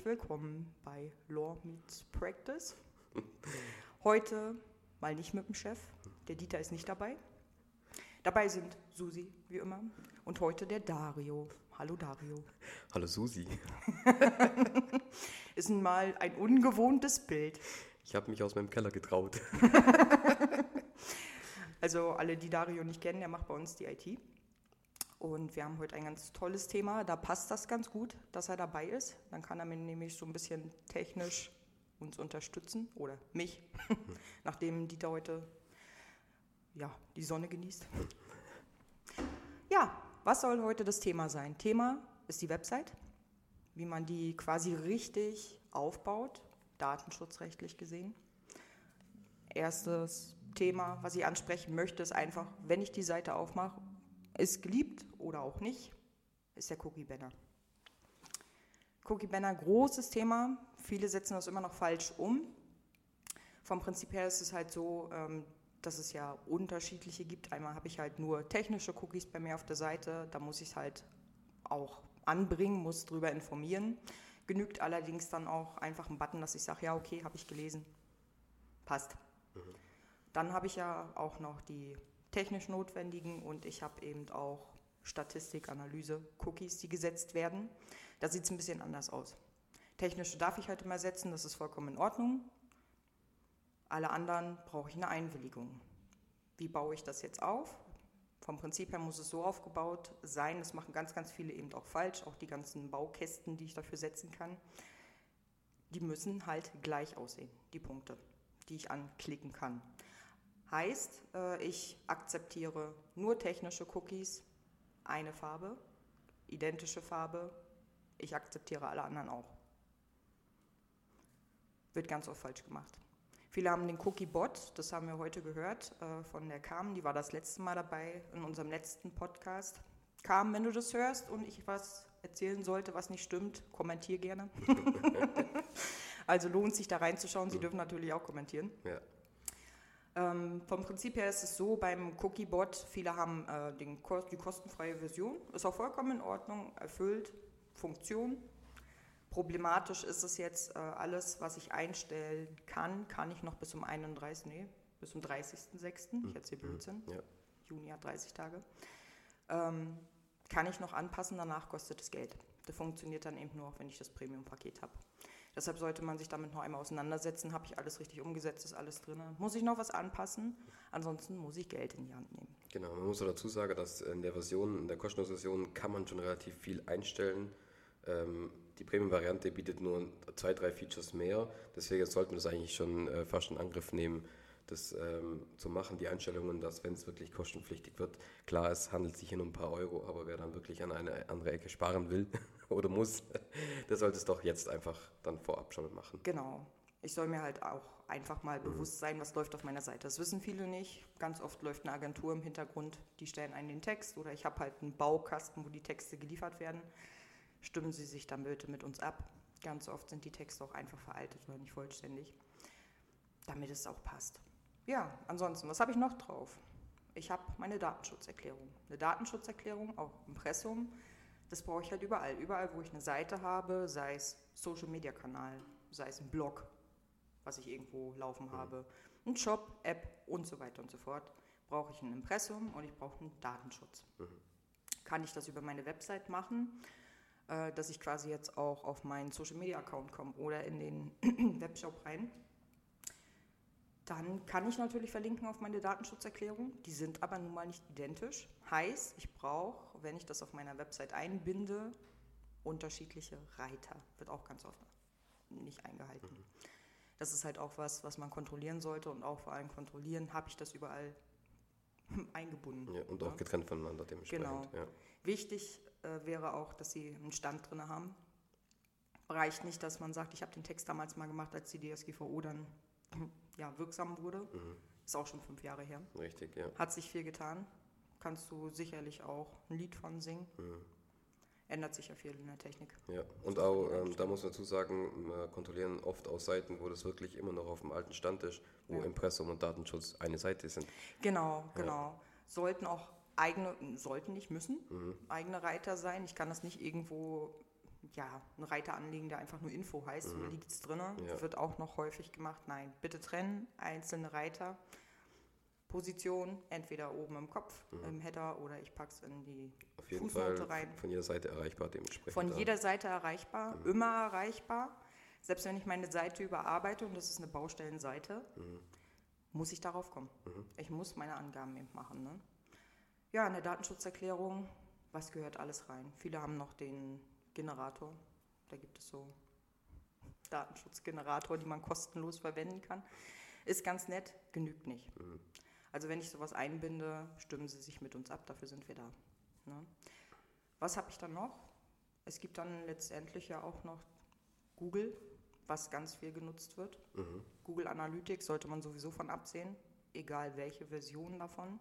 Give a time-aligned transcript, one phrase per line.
[0.00, 2.74] herzlich willkommen bei Law Meets Practice.
[4.04, 4.54] Heute
[4.98, 5.78] mal nicht mit dem Chef,
[6.26, 7.16] der Dieter ist nicht dabei.
[8.22, 9.82] Dabei sind Susi, wie immer,
[10.24, 11.50] und heute der Dario.
[11.78, 12.42] Hallo Dario.
[12.94, 13.46] Hallo Susi.
[15.54, 17.60] ist mal ein ungewohntes Bild.
[18.02, 19.38] Ich habe mich aus meinem Keller getraut.
[21.82, 24.18] also alle, die Dario nicht kennen, der macht bei uns die IT.
[25.20, 27.04] Und wir haben heute ein ganz tolles Thema.
[27.04, 29.16] Da passt das ganz gut, dass er dabei ist.
[29.30, 31.52] Dann kann er mir nämlich so ein bisschen technisch
[31.98, 33.62] uns unterstützen oder mich,
[34.44, 35.46] nachdem Dieter heute
[36.74, 37.86] ja, die Sonne genießt.
[39.68, 41.58] Ja, was soll heute das Thema sein?
[41.58, 42.90] Thema ist die Website,
[43.74, 46.42] wie man die quasi richtig aufbaut,
[46.78, 48.14] datenschutzrechtlich gesehen.
[49.50, 53.82] Erstes Thema, was ich ansprechen möchte, ist einfach, wenn ich die Seite aufmache
[54.40, 55.92] ist geliebt oder auch nicht,
[56.54, 57.30] ist der Cookie Banner.
[59.08, 60.56] Cookie Banner, großes Thema.
[60.82, 62.42] Viele setzen das immer noch falsch um.
[63.62, 65.44] Vom Prinzip her ist es halt so, ähm,
[65.82, 67.52] dass es ja unterschiedliche gibt.
[67.52, 70.70] Einmal habe ich halt nur technische Cookies bei mir auf der Seite, da muss ich
[70.70, 71.04] es halt
[71.64, 73.98] auch anbringen, muss darüber informieren.
[74.46, 77.84] Genügt allerdings dann auch einfach ein Button, dass ich sage, ja, okay, habe ich gelesen,
[78.84, 79.16] passt.
[79.54, 79.74] Mhm.
[80.32, 81.96] Dann habe ich ja auch noch die
[82.30, 84.66] technisch notwendigen und ich habe eben auch
[85.02, 87.68] Statistik, Analyse, Cookies, die gesetzt werden.
[88.20, 89.34] Da sieht es ein bisschen anders aus.
[89.96, 92.40] Technische darf ich halt immer setzen, das ist vollkommen in Ordnung.
[93.88, 95.80] Alle anderen brauche ich eine Einwilligung.
[96.56, 97.74] Wie baue ich das jetzt auf?
[98.40, 101.84] Vom Prinzip her muss es so aufgebaut sein, das machen ganz, ganz viele eben auch
[101.84, 104.56] falsch, auch die ganzen Baukästen, die ich dafür setzen kann.
[105.90, 108.16] Die müssen halt gleich aussehen, die Punkte,
[108.68, 109.82] die ich anklicken kann.
[110.70, 114.44] Heißt, äh, ich akzeptiere nur technische Cookies,
[115.04, 115.76] eine Farbe,
[116.46, 117.50] identische Farbe,
[118.18, 119.56] ich akzeptiere alle anderen auch.
[121.94, 123.00] Wird ganz oft falsch gemacht.
[123.48, 127.12] Viele haben den Cookie-Bot, das haben wir heute gehört äh, von der Carmen, die war
[127.12, 129.80] das letzte Mal dabei in unserem letzten Podcast.
[130.22, 134.50] Carmen, wenn du das hörst und ich was erzählen sollte, was nicht stimmt, kommentier gerne.
[136.28, 138.70] also lohnt sich da reinzuschauen, Sie dürfen natürlich auch kommentieren.
[138.84, 139.00] Ja.
[140.16, 143.98] Ähm, vom Prinzip her ist es so beim Cookie-Bot, viele haben äh, den,
[144.30, 147.32] die kostenfreie Version, ist auch vollkommen in Ordnung, erfüllt,
[147.74, 148.36] Funktion.
[149.30, 153.84] Problematisch ist es jetzt, äh, alles, was ich einstellen kann, kann ich noch bis zum
[153.84, 154.46] 31.
[154.46, 154.66] Nee,
[154.98, 155.84] bis zum 30.06.
[155.84, 156.34] Ich hm.
[156.34, 157.02] erzähle Blödsinn.
[157.06, 157.22] Ja.
[157.68, 158.60] Juni hat 30 Tage.
[159.48, 159.96] Ähm,
[160.48, 162.36] kann ich noch anpassen, danach kostet es Geld.
[162.66, 164.92] Das funktioniert dann eben nur, wenn ich das Premium-Paket habe.
[165.60, 167.52] Deshalb sollte man sich damit noch einmal auseinandersetzen.
[167.52, 168.64] Habe ich alles richtig umgesetzt?
[168.64, 169.20] Ist alles drin?
[169.36, 170.56] Muss ich noch was anpassen?
[170.90, 172.48] Ansonsten muss ich Geld in die Hand nehmen.
[172.72, 176.06] Genau, man muss dazu sagen, dass in der Version, in der kostenlosen Version kann man
[176.06, 177.52] schon relativ viel einstellen.
[178.06, 181.46] Ähm, die Premium-Variante bietet nur zwei, drei Features mehr.
[181.76, 184.24] Deswegen sollten wir das eigentlich schon äh, fast in Angriff nehmen,
[184.66, 188.16] das ähm, zu machen, die Einstellungen, dass wenn es wirklich kostenpflichtig wird,
[188.46, 191.28] klar, es handelt sich hier um ein paar Euro, aber wer dann wirklich an eine
[191.28, 192.26] andere Ecke sparen will
[192.76, 193.22] oder muss,
[193.88, 196.20] der sollte es doch jetzt einfach dann vorab schon machen.
[196.22, 196.66] Genau.
[197.02, 198.64] Ich soll mir halt auch einfach mal mhm.
[198.64, 200.00] bewusst sein, was läuft auf meiner Seite.
[200.00, 201.04] Das wissen viele nicht.
[201.18, 204.60] Ganz oft läuft eine Agentur im Hintergrund, die stellen einen den Text oder ich habe
[204.60, 206.82] halt einen Baukasten, wo die Texte geliefert werden.
[207.60, 209.22] Stimmen Sie sich dann bitte mit uns ab.
[209.62, 212.34] Ganz oft sind die Texte auch einfach veraltet oder nicht vollständig,
[213.46, 214.40] damit es auch passt.
[214.86, 216.58] Ja, ansonsten, was habe ich noch drauf?
[217.14, 218.68] Ich habe meine Datenschutzerklärung.
[218.88, 220.90] Eine Datenschutzerklärung, auch Impressum,
[221.50, 222.34] das brauche ich halt überall.
[222.36, 226.64] Überall, wo ich eine Seite habe, sei es Social Media Kanal, sei es ein Blog,
[227.44, 228.52] was ich irgendwo laufen mhm.
[228.52, 228.86] habe,
[229.26, 231.30] ein Shop, App und so weiter und so fort,
[231.68, 234.04] brauche ich ein Impressum und ich brauche einen Datenschutz.
[234.18, 234.28] Mhm.
[235.04, 236.82] Kann ich das über meine Website machen,
[237.48, 241.10] äh, dass ich quasi jetzt auch auf meinen Social Media Account komme oder in den
[241.60, 242.30] Webshop rein?
[244.04, 246.72] Dann kann ich natürlich verlinken auf meine Datenschutzerklärung.
[246.84, 248.48] Die sind aber nun mal nicht identisch.
[248.70, 251.92] Heißt, ich brauche, wenn ich das auf meiner Website einbinde,
[252.64, 253.96] unterschiedliche Reiter.
[254.18, 254.80] Wird auch ganz oft
[255.48, 256.28] nicht eingehalten.
[256.28, 256.44] Mhm.
[257.18, 260.48] Das ist halt auch was, was man kontrollieren sollte und auch vor allem kontrollieren, habe
[260.48, 261.14] ich das überall
[262.32, 262.94] eingebunden.
[262.94, 264.46] Ja, und auch getrennt voneinander dementsprechend.
[264.46, 264.62] Genau.
[264.72, 264.86] Ja.
[265.22, 268.14] Wichtig äh, wäre auch, dass Sie einen Stand drin haben.
[269.28, 272.40] Reicht nicht, dass man sagt, ich habe den Text damals mal gemacht, als die DSGVO
[272.40, 272.66] dann
[273.58, 274.38] ja, wirksam wurde.
[274.38, 274.76] Mhm.
[275.04, 276.00] Ist auch schon fünf Jahre her.
[276.18, 276.70] Richtig, ja.
[276.76, 277.66] Hat sich viel getan.
[278.20, 280.46] Kannst du sicherlich auch ein Lied von singen.
[280.58, 280.84] Mhm.
[281.68, 282.88] Ändert sich ja viel in der Technik.
[283.08, 286.88] Ja, und auch, ähm, da muss man dazu sagen, wir kontrollieren oft aus Seiten, wo
[286.88, 289.04] das wirklich immer noch auf dem alten Stand ist, wo ja.
[289.04, 290.86] Impressum und Datenschutz eine Seite sind.
[291.22, 291.92] Genau, genau.
[291.92, 292.20] Ja.
[292.46, 293.06] Sollten auch
[293.36, 295.16] eigene, sollten nicht müssen, mhm.
[295.28, 296.24] eigene Reiter sein.
[296.24, 297.54] Ich kann das nicht irgendwo
[298.14, 300.50] ja, einen Reiter anlegen, der einfach nur Info heißt, mhm.
[300.50, 301.00] liegt es drin.
[301.00, 301.40] Ja.
[301.40, 302.60] Wird auch noch häufig gemacht.
[302.66, 304.76] Nein, bitte trennen, einzelne Reiter.
[305.90, 308.04] Position, entweder oben im Kopf, mhm.
[308.04, 310.96] im Header oder ich packe es in die Auf jeden Fußnote Fall rein.
[310.96, 312.32] Von jeder Seite erreichbar dementsprechend.
[312.32, 313.90] Von jeder Seite erreichbar, mhm.
[313.90, 314.96] immer erreichbar.
[315.42, 318.80] Selbst wenn ich meine Seite überarbeite und das ist eine Baustellenseite, mhm.
[319.52, 320.30] muss ich darauf kommen.
[320.44, 320.64] Mhm.
[320.76, 322.22] Ich muss meine Angaben eben machen.
[322.22, 322.40] Ne?
[323.32, 324.68] Ja, eine Datenschutzerklärung,
[325.12, 326.12] was gehört alles rein?
[326.18, 327.20] Viele haben noch den
[327.52, 328.12] Generator.
[328.68, 329.26] Da gibt es so
[330.50, 333.02] Datenschutzgenerator, die man kostenlos verwenden kann.
[333.64, 335.12] Ist ganz nett, genügt nicht.
[335.92, 339.12] Also wenn ich sowas einbinde, stimmen Sie sich mit uns ab, dafür sind wir da.
[339.66, 339.84] Ne?
[340.78, 341.68] Was habe ich dann noch?
[342.24, 344.02] Es gibt dann letztendlich ja auch noch
[344.76, 345.16] Google,
[345.66, 346.98] was ganz viel genutzt wird.
[347.14, 347.44] Mhm.
[347.64, 349.76] Google Analytics sollte man sowieso von absehen,
[350.14, 351.78] egal welche Version davon,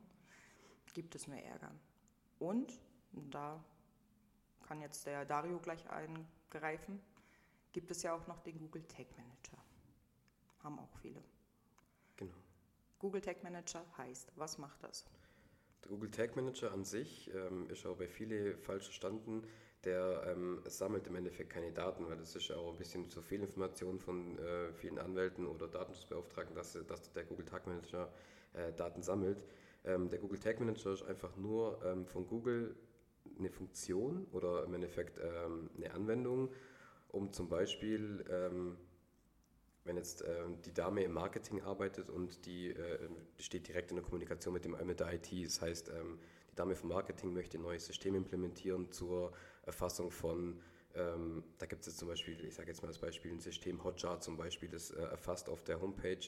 [0.94, 1.72] gibt es nur Ärger.
[2.40, 2.80] Und,
[3.12, 3.64] da
[4.62, 7.02] kann jetzt der Dario gleich eingreifen,
[7.72, 9.58] gibt es ja auch noch den Google Tag Manager.
[10.64, 11.24] Haben auch viele.
[12.18, 12.34] Genau.
[13.00, 15.06] Google Tag Manager heißt, was macht das?
[15.84, 19.48] Der Google Tag Manager an sich ähm, ist auch bei vielen falsch verstanden.
[19.86, 23.22] Der ähm, sammelt im Endeffekt keine Daten, weil das ist ja auch ein bisschen zu
[23.22, 28.12] viel Information von äh, vielen Anwälten oder Datenschutzbeauftragten, dass, dass der Google Tag Manager
[28.52, 29.46] äh, Daten sammelt.
[29.86, 32.76] Ähm, der Google Tag Manager ist einfach nur ähm, von Google
[33.38, 36.50] eine Funktion oder im Endeffekt ähm, eine Anwendung,
[37.08, 38.76] um zum Beispiel ähm,
[40.00, 44.54] jetzt äh, die Dame im Marketing arbeitet und die, äh, steht direkt in der Kommunikation
[44.54, 46.20] mit, dem, mit der IT, das heißt, ähm,
[46.52, 49.32] die Dame vom Marketing möchte ein neues System implementieren zur
[49.64, 50.60] Erfassung von,
[50.96, 53.84] ähm, da gibt es jetzt zum Beispiel, ich sage jetzt mal als Beispiel, ein System
[53.84, 56.28] Hotjar zum Beispiel, das äh, erfasst auf der Homepage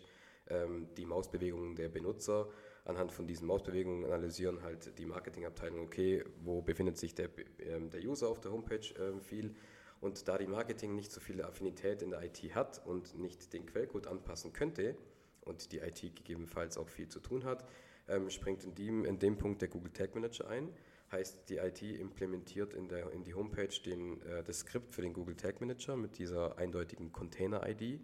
[0.50, 2.50] ähm, die Mausbewegungen der Benutzer.
[2.85, 7.29] Anhand von diesen Mausbewegungen analysieren halt die Marketingabteilung, okay, wo befindet sich der,
[7.59, 9.56] ähm, der User auf der Homepage ähm, viel
[10.01, 13.65] und da die Marketing nicht so viel Affinität in der IT hat und nicht den
[13.65, 14.98] Quellcode anpassen könnte
[15.42, 17.65] und die IT gegebenenfalls auch viel zu tun hat,
[18.07, 20.74] ähm, springt in dem, in dem Punkt der Google Tag Manager ein.
[21.12, 25.13] Heißt, die IT implementiert in, der, in die Homepage den, äh, das Skript für den
[25.13, 28.00] Google Tag Manager mit dieser eindeutigen Container-ID.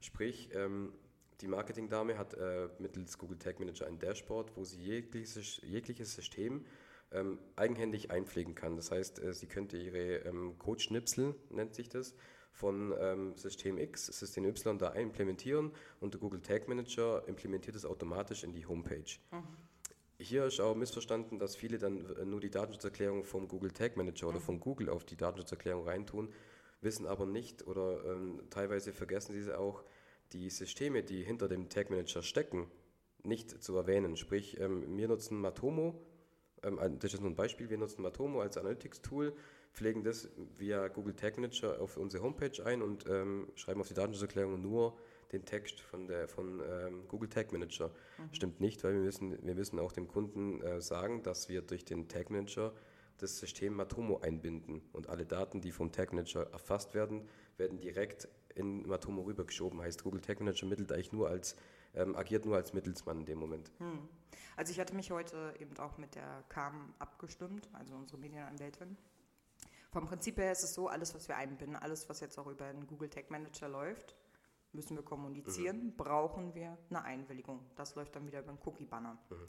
[0.00, 0.92] Sprich, ähm,
[1.40, 6.64] die Marketingdame hat äh, mittels Google Tag Manager ein Dashboard, wo sie jegliches, jegliches System
[7.12, 8.76] ähm, eigenhändig einpflegen kann.
[8.76, 12.14] Das heißt, äh, sie könnte ihre ähm, Code-Schnipsel, nennt sich das,
[12.52, 17.84] von ähm, System X, System Y da implementieren und der Google Tag Manager implementiert es
[17.84, 19.18] automatisch in die Homepage.
[19.30, 19.44] Mhm.
[20.20, 24.26] Hier ist auch missverstanden, dass viele dann äh, nur die Datenschutzerklärung vom Google Tag Manager
[24.26, 24.30] mhm.
[24.30, 26.32] oder von Google auf die Datenschutzerklärung reintun,
[26.80, 29.84] wissen aber nicht oder ähm, teilweise vergessen sie auch,
[30.32, 32.70] die Systeme, die hinter dem Tag Manager stecken,
[33.22, 34.16] nicht zu erwähnen.
[34.16, 36.04] Sprich, ähm, wir nutzen Matomo
[36.62, 37.70] das ist nur ein Beispiel.
[37.70, 39.34] Wir nutzen Matomo als Analytics-Tool,
[39.72, 43.94] pflegen das via Google Tag Manager auf unsere Homepage ein und ähm, schreiben auf die
[43.94, 44.96] Datenschutzerklärung nur
[45.32, 47.88] den Text von, der, von ähm, Google Tag Manager.
[47.88, 48.34] Mhm.
[48.34, 51.84] Stimmt nicht, weil wir müssen, wir müssen auch dem Kunden äh, sagen, dass wir durch
[51.84, 52.72] den Tag Manager
[53.18, 58.28] das System Matomo einbinden und alle Daten, die vom Tag Manager erfasst werden, werden direkt
[58.54, 59.80] in Matomo rübergeschoben.
[59.80, 61.56] Heißt, Google Tag Manager mittelt eigentlich nur als,
[61.94, 63.70] ähm, agiert nur als Mittelsmann in dem Moment.
[63.78, 64.08] Hm.
[64.56, 68.96] Also ich hatte mich heute eben auch mit der KAM abgestimmt, also unsere Medienanwältin.
[69.90, 72.72] Vom Prinzip her ist es so, alles, was wir einbinden, alles, was jetzt auch über
[72.72, 74.16] den Google Tag Manager läuft,
[74.72, 75.96] müssen wir kommunizieren, mhm.
[75.96, 77.64] brauchen wir eine Einwilligung.
[77.76, 79.18] Das läuft dann wieder über den Cookie-Banner.
[79.30, 79.46] Mhm.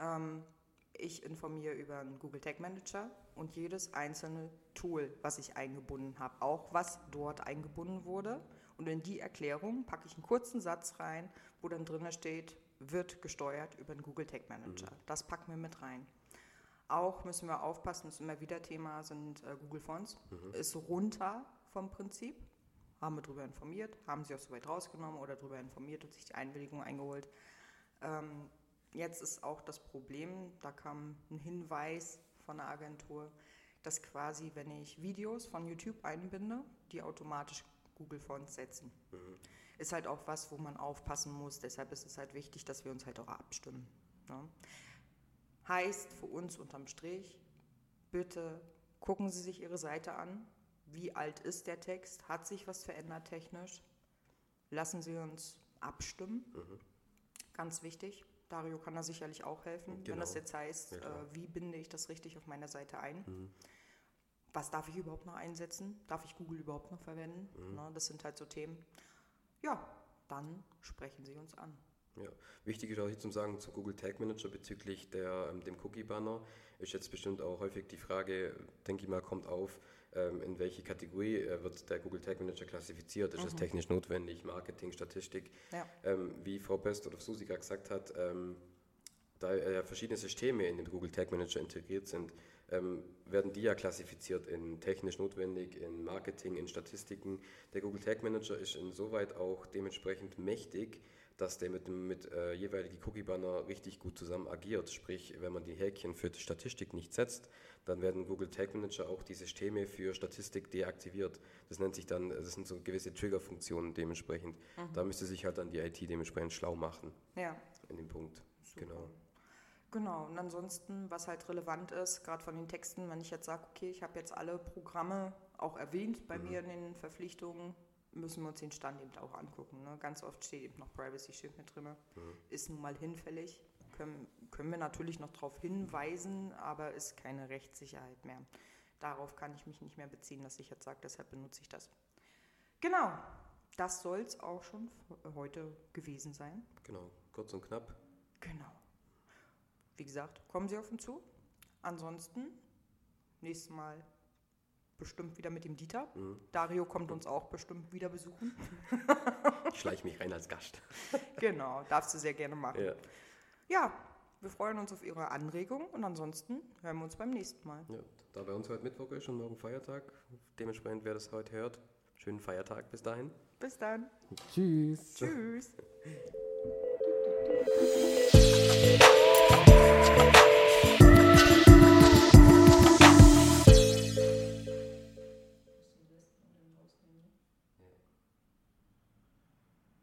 [0.00, 0.44] Ähm,
[0.92, 6.42] ich informiere über einen Google Tag Manager und jedes einzelne Tool, was ich eingebunden habe,
[6.42, 8.40] auch was dort eingebunden wurde.
[8.80, 13.20] Und in die Erklärung packe ich einen kurzen Satz rein, wo dann drin steht, wird
[13.20, 14.90] gesteuert über den Google Tag Manager.
[14.90, 14.96] Mhm.
[15.04, 16.06] Das packen wir mit rein.
[16.88, 20.18] Auch müssen wir aufpassen, das ist immer wieder Thema, sind äh, Google Fonts.
[20.30, 20.54] Mhm.
[20.54, 22.34] Ist runter vom Prinzip.
[23.02, 26.34] Haben wir darüber informiert, haben sie auch soweit rausgenommen oder darüber informiert und sich die
[26.34, 27.28] Einwilligung eingeholt.
[28.00, 28.50] Ähm,
[28.92, 33.30] Jetzt ist auch das Problem, da kam ein Hinweis von der Agentur,
[33.82, 37.64] dass quasi, wenn ich Videos von YouTube einbinde, die automatisch
[38.00, 38.90] Google Fonts setzen.
[39.12, 39.36] Mhm.
[39.78, 41.60] Ist halt auch was, wo man aufpassen muss.
[41.60, 43.86] Deshalb ist es halt wichtig, dass wir uns halt auch abstimmen.
[44.28, 44.48] Ne?
[45.68, 47.38] Heißt für uns unterm Strich,
[48.10, 48.60] bitte
[48.98, 50.46] gucken Sie sich Ihre Seite an.
[50.86, 52.28] Wie alt ist der Text?
[52.28, 53.82] Hat sich was verändert technisch?
[54.70, 56.44] Lassen Sie uns abstimmen.
[56.54, 56.78] Mhm.
[57.52, 58.24] Ganz wichtig.
[58.48, 60.08] Dario kann da sicherlich auch helfen, genau.
[60.08, 63.24] wenn das jetzt heißt, ja, äh, wie binde ich das richtig auf meiner Seite ein.
[63.26, 63.50] Mhm.
[64.52, 66.00] Was darf ich überhaupt noch einsetzen?
[66.06, 67.48] Darf ich Google überhaupt noch verwenden?
[67.56, 67.74] Mhm.
[67.74, 68.84] Na, das sind halt so Themen.
[69.62, 69.86] Ja,
[70.28, 71.76] dann sprechen Sie uns an.
[72.16, 72.28] Ja,
[72.64, 76.02] wichtig ist auch hier zu sagen zu Google Tag Manager bezüglich der, ähm, dem Cookie
[76.02, 76.44] Banner
[76.78, 79.78] ist jetzt bestimmt auch häufig die Frage, denke ich mal, kommt auf,
[80.12, 83.34] ähm, in welche Kategorie äh, wird der Google Tag Manager klassifiziert.
[83.34, 85.52] Ist es technisch notwendig, Marketing, Statistik?
[85.72, 85.86] Ja.
[86.02, 88.12] Ähm, wie Frau Best oder Susi gerade gesagt hat,
[89.38, 92.32] da äh, verschiedene Systeme in den Google Tag Manager integriert sind,
[92.70, 97.40] ähm, werden die ja klassifiziert in technisch notwendig, in Marketing, in Statistiken.
[97.74, 101.00] Der Google Tag Manager ist insoweit auch dementsprechend mächtig,
[101.36, 104.90] dass der mit dem mit äh, jeweiligen Cookie-Banner richtig gut zusammen agiert.
[104.90, 107.48] Sprich, wenn man die Häkchen für die Statistik nicht setzt,
[107.86, 111.40] dann werden Google Tag Manager auch die Systeme für Statistik deaktiviert.
[111.68, 114.58] Das nennt sich dann, das sind so gewisse Trigger-Funktionen dementsprechend.
[114.92, 117.56] Da müsste sich halt dann die IT dementsprechend schlau machen Ja,
[117.88, 118.42] in dem Punkt.
[118.76, 119.08] Genau.
[119.92, 123.66] Genau, und ansonsten, was halt relevant ist, gerade von den Texten, wenn ich jetzt sage,
[123.70, 127.74] okay, ich habe jetzt alle Programme auch erwähnt bei mir in den Verpflichtungen,
[128.12, 129.82] müssen wir uns den Stand eben auch angucken.
[129.82, 129.96] Ne?
[129.98, 131.88] Ganz oft steht eben noch Privacy Shield mit drin,
[132.48, 133.60] ist nun mal hinfällig.
[133.92, 138.40] Können, können wir natürlich noch darauf hinweisen, aber ist keine Rechtssicherheit mehr.
[139.00, 141.90] Darauf kann ich mich nicht mehr beziehen, dass ich jetzt sage, deshalb benutze ich das.
[142.80, 143.12] Genau,
[143.76, 144.90] das soll es auch schon
[145.34, 146.64] heute gewesen sein.
[146.84, 147.94] Genau, kurz und knapp.
[148.40, 148.79] Genau.
[150.00, 151.20] Wie gesagt, kommen Sie auf uns zu.
[151.82, 152.46] Ansonsten,
[153.42, 154.02] nächstes Mal
[154.96, 156.08] bestimmt wieder mit dem Dieter.
[156.52, 158.56] Dario kommt uns auch bestimmt wieder besuchen.
[159.74, 160.80] Ich schleiche mich rein als Gast.
[161.38, 162.82] genau, darfst du sehr gerne machen.
[162.82, 162.94] Ja.
[163.68, 163.92] Ja,
[164.40, 167.84] wir freuen uns auf Ihre Anregung und ansonsten hören wir uns beim nächsten Mal.
[167.90, 167.98] Ja,
[168.32, 170.02] da bei uns heute Mittwoch ist und morgen Feiertag,
[170.58, 171.78] dementsprechend, wer das heute hört,
[172.14, 173.30] schönen Feiertag bis dahin.
[173.58, 174.08] Bis dann.
[174.50, 175.16] Tschüss.
[175.16, 175.72] Tschüss.